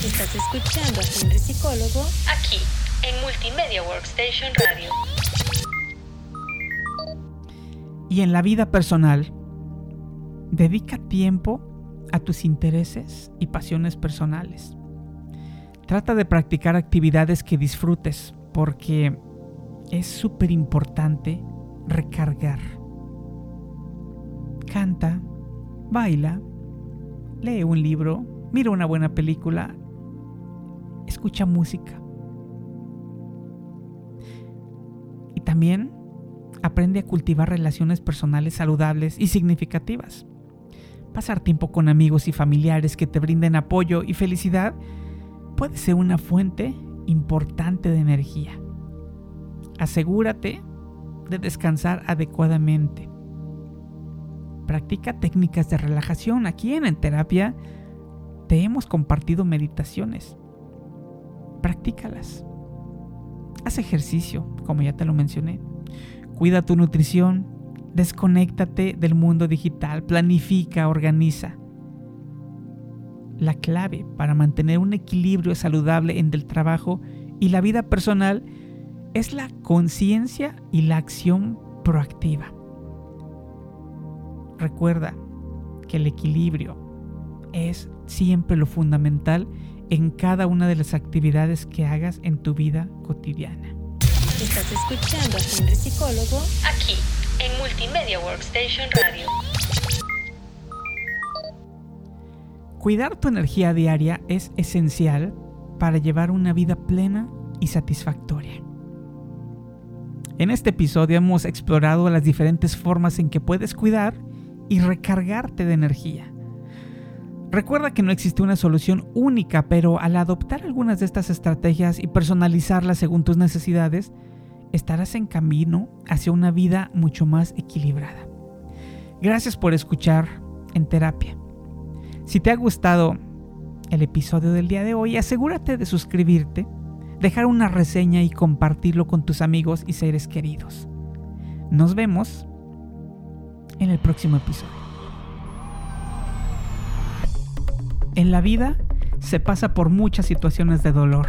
Estás 0.04 0.34
escuchando 0.34 1.00
a 1.00 1.04
Henry 1.04 1.38
Psicólogo 1.38 2.06
aquí 2.28 2.58
en 3.02 3.20
Multimedia 3.22 3.82
Workstation 3.82 4.52
Radio. 4.54 4.90
Y 8.10 8.22
en 8.22 8.32
la 8.32 8.42
vida 8.42 8.72
personal, 8.72 9.32
dedica 10.50 10.98
tiempo 10.98 11.62
a 12.12 12.18
tus 12.18 12.44
intereses 12.44 13.30
y 13.38 13.46
pasiones 13.46 13.96
personales. 13.96 14.76
Trata 15.86 16.16
de 16.16 16.24
practicar 16.24 16.74
actividades 16.74 17.44
que 17.44 17.56
disfrutes 17.56 18.34
porque 18.52 19.16
es 19.92 20.06
súper 20.08 20.50
importante 20.50 21.40
recargar. 21.86 22.58
Canta, 24.66 25.22
baila, 25.90 26.40
lee 27.40 27.62
un 27.62 27.80
libro, 27.80 28.50
mira 28.52 28.72
una 28.72 28.86
buena 28.86 29.14
película, 29.14 29.76
escucha 31.06 31.46
música. 31.46 32.02
Y 35.36 35.42
también 35.42 35.99
aprende 36.62 37.00
a 37.00 37.04
cultivar 37.04 37.48
relaciones 37.48 38.00
personales 38.00 38.54
saludables 38.54 39.18
y 39.18 39.28
significativas. 39.28 40.26
Pasar 41.12 41.40
tiempo 41.40 41.72
con 41.72 41.88
amigos 41.88 42.28
y 42.28 42.32
familiares 42.32 42.96
que 42.96 43.06
te 43.06 43.18
brinden 43.18 43.56
apoyo 43.56 44.02
y 44.02 44.14
felicidad 44.14 44.74
puede 45.56 45.76
ser 45.76 45.94
una 45.94 46.18
fuente 46.18 46.74
importante 47.06 47.90
de 47.90 47.98
energía. 47.98 48.60
Asegúrate 49.78 50.62
de 51.28 51.38
descansar 51.38 52.02
adecuadamente. 52.06 53.08
Practica 54.66 55.18
técnicas 55.18 55.68
de 55.70 55.78
relajación. 55.78 56.46
Aquí 56.46 56.74
en, 56.74 56.84
en 56.84 56.96
terapia 56.96 57.56
te 58.46 58.62
hemos 58.62 58.86
compartido 58.86 59.44
meditaciones. 59.44 60.36
Practícalas. 61.62 62.44
Haz 63.64 63.78
ejercicio, 63.78 64.56
como 64.64 64.82
ya 64.82 64.92
te 64.92 65.04
lo 65.04 65.12
mencioné. 65.12 65.60
Cuida 66.40 66.62
tu 66.62 66.74
nutrición. 66.74 67.46
Desconéctate 67.92 68.96
del 68.98 69.14
mundo 69.14 69.46
digital. 69.46 70.04
Planifica, 70.04 70.88
organiza. 70.88 71.58
La 73.36 73.52
clave 73.52 74.06
para 74.16 74.34
mantener 74.34 74.78
un 74.78 74.94
equilibrio 74.94 75.54
saludable 75.54 76.18
entre 76.18 76.40
el 76.40 76.46
trabajo 76.46 77.02
y 77.40 77.50
la 77.50 77.60
vida 77.60 77.82
personal 77.82 78.42
es 79.12 79.34
la 79.34 79.50
conciencia 79.62 80.56
y 80.72 80.80
la 80.80 80.96
acción 80.96 81.58
proactiva. 81.84 82.54
Recuerda 84.56 85.14
que 85.88 85.98
el 85.98 86.06
equilibrio 86.06 86.74
es 87.52 87.90
siempre 88.06 88.56
lo 88.56 88.64
fundamental 88.64 89.46
en 89.90 90.08
cada 90.08 90.46
una 90.46 90.68
de 90.68 90.76
las 90.76 90.94
actividades 90.94 91.66
que 91.66 91.84
hagas 91.84 92.18
en 92.22 92.38
tu 92.38 92.54
vida 92.54 92.88
cotidiana. 93.02 93.76
Estás 94.40 94.72
escuchando 94.72 95.36
a 95.36 95.40
Henry 95.40 95.76
Psicólogo 95.76 96.38
aquí 96.66 96.94
en 97.44 97.58
Multimedia 97.58 98.18
Workstation 98.20 98.88
Radio. 98.90 99.26
Cuidar 102.78 103.16
tu 103.16 103.28
energía 103.28 103.74
diaria 103.74 104.22
es 104.28 104.50
esencial 104.56 105.34
para 105.78 105.98
llevar 105.98 106.30
una 106.30 106.54
vida 106.54 106.74
plena 106.74 107.28
y 107.60 107.66
satisfactoria. 107.66 108.62
En 110.38 110.50
este 110.50 110.70
episodio 110.70 111.18
hemos 111.18 111.44
explorado 111.44 112.08
las 112.08 112.24
diferentes 112.24 112.78
formas 112.78 113.18
en 113.18 113.28
que 113.28 113.42
puedes 113.42 113.74
cuidar 113.74 114.14
y 114.70 114.80
recargarte 114.80 115.66
de 115.66 115.74
energía. 115.74 116.32
Recuerda 117.50 117.92
que 117.92 118.02
no 118.02 118.10
existe 118.10 118.42
una 118.42 118.56
solución 118.56 119.06
única, 119.12 119.68
pero 119.68 120.00
al 120.00 120.16
adoptar 120.16 120.62
algunas 120.62 121.00
de 121.00 121.04
estas 121.04 121.28
estrategias 121.28 121.98
y 121.98 122.06
personalizarlas 122.06 122.96
según 122.96 123.22
tus 123.22 123.36
necesidades, 123.36 124.12
estarás 124.72 125.14
en 125.14 125.26
camino 125.26 125.88
hacia 126.08 126.32
una 126.32 126.50
vida 126.50 126.90
mucho 126.94 127.26
más 127.26 127.54
equilibrada. 127.56 128.26
Gracias 129.20 129.56
por 129.56 129.74
escuchar 129.74 130.28
en 130.74 130.86
terapia. 130.86 131.36
Si 132.24 132.40
te 132.40 132.50
ha 132.50 132.56
gustado 132.56 133.16
el 133.90 134.02
episodio 134.02 134.52
del 134.52 134.68
día 134.68 134.84
de 134.84 134.94
hoy, 134.94 135.16
asegúrate 135.16 135.76
de 135.76 135.86
suscribirte, 135.86 136.66
dejar 137.20 137.46
una 137.46 137.68
reseña 137.68 138.22
y 138.22 138.30
compartirlo 138.30 139.06
con 139.06 139.24
tus 139.24 139.42
amigos 139.42 139.84
y 139.86 139.94
seres 139.94 140.28
queridos. 140.28 140.88
Nos 141.70 141.94
vemos 141.94 142.46
en 143.78 143.90
el 143.90 143.98
próximo 143.98 144.36
episodio. 144.36 144.80
En 148.14 148.30
la 148.30 148.40
vida 148.40 148.76
se 149.20 149.40
pasa 149.40 149.74
por 149.74 149.88
muchas 149.88 150.26
situaciones 150.26 150.82
de 150.82 150.92
dolor, 150.92 151.28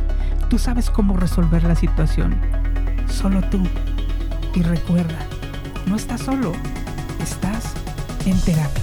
Tú 0.51 0.59
sabes 0.59 0.89
cómo 0.89 1.15
resolver 1.15 1.63
la 1.63 1.77
situación. 1.77 2.35
Solo 3.07 3.39
tú. 3.39 3.63
Y 4.53 4.61
recuerda, 4.63 5.17
no 5.85 5.95
estás 5.95 6.23
solo, 6.23 6.51
estás 7.21 7.73
en 8.25 8.37
terapia. 8.41 8.80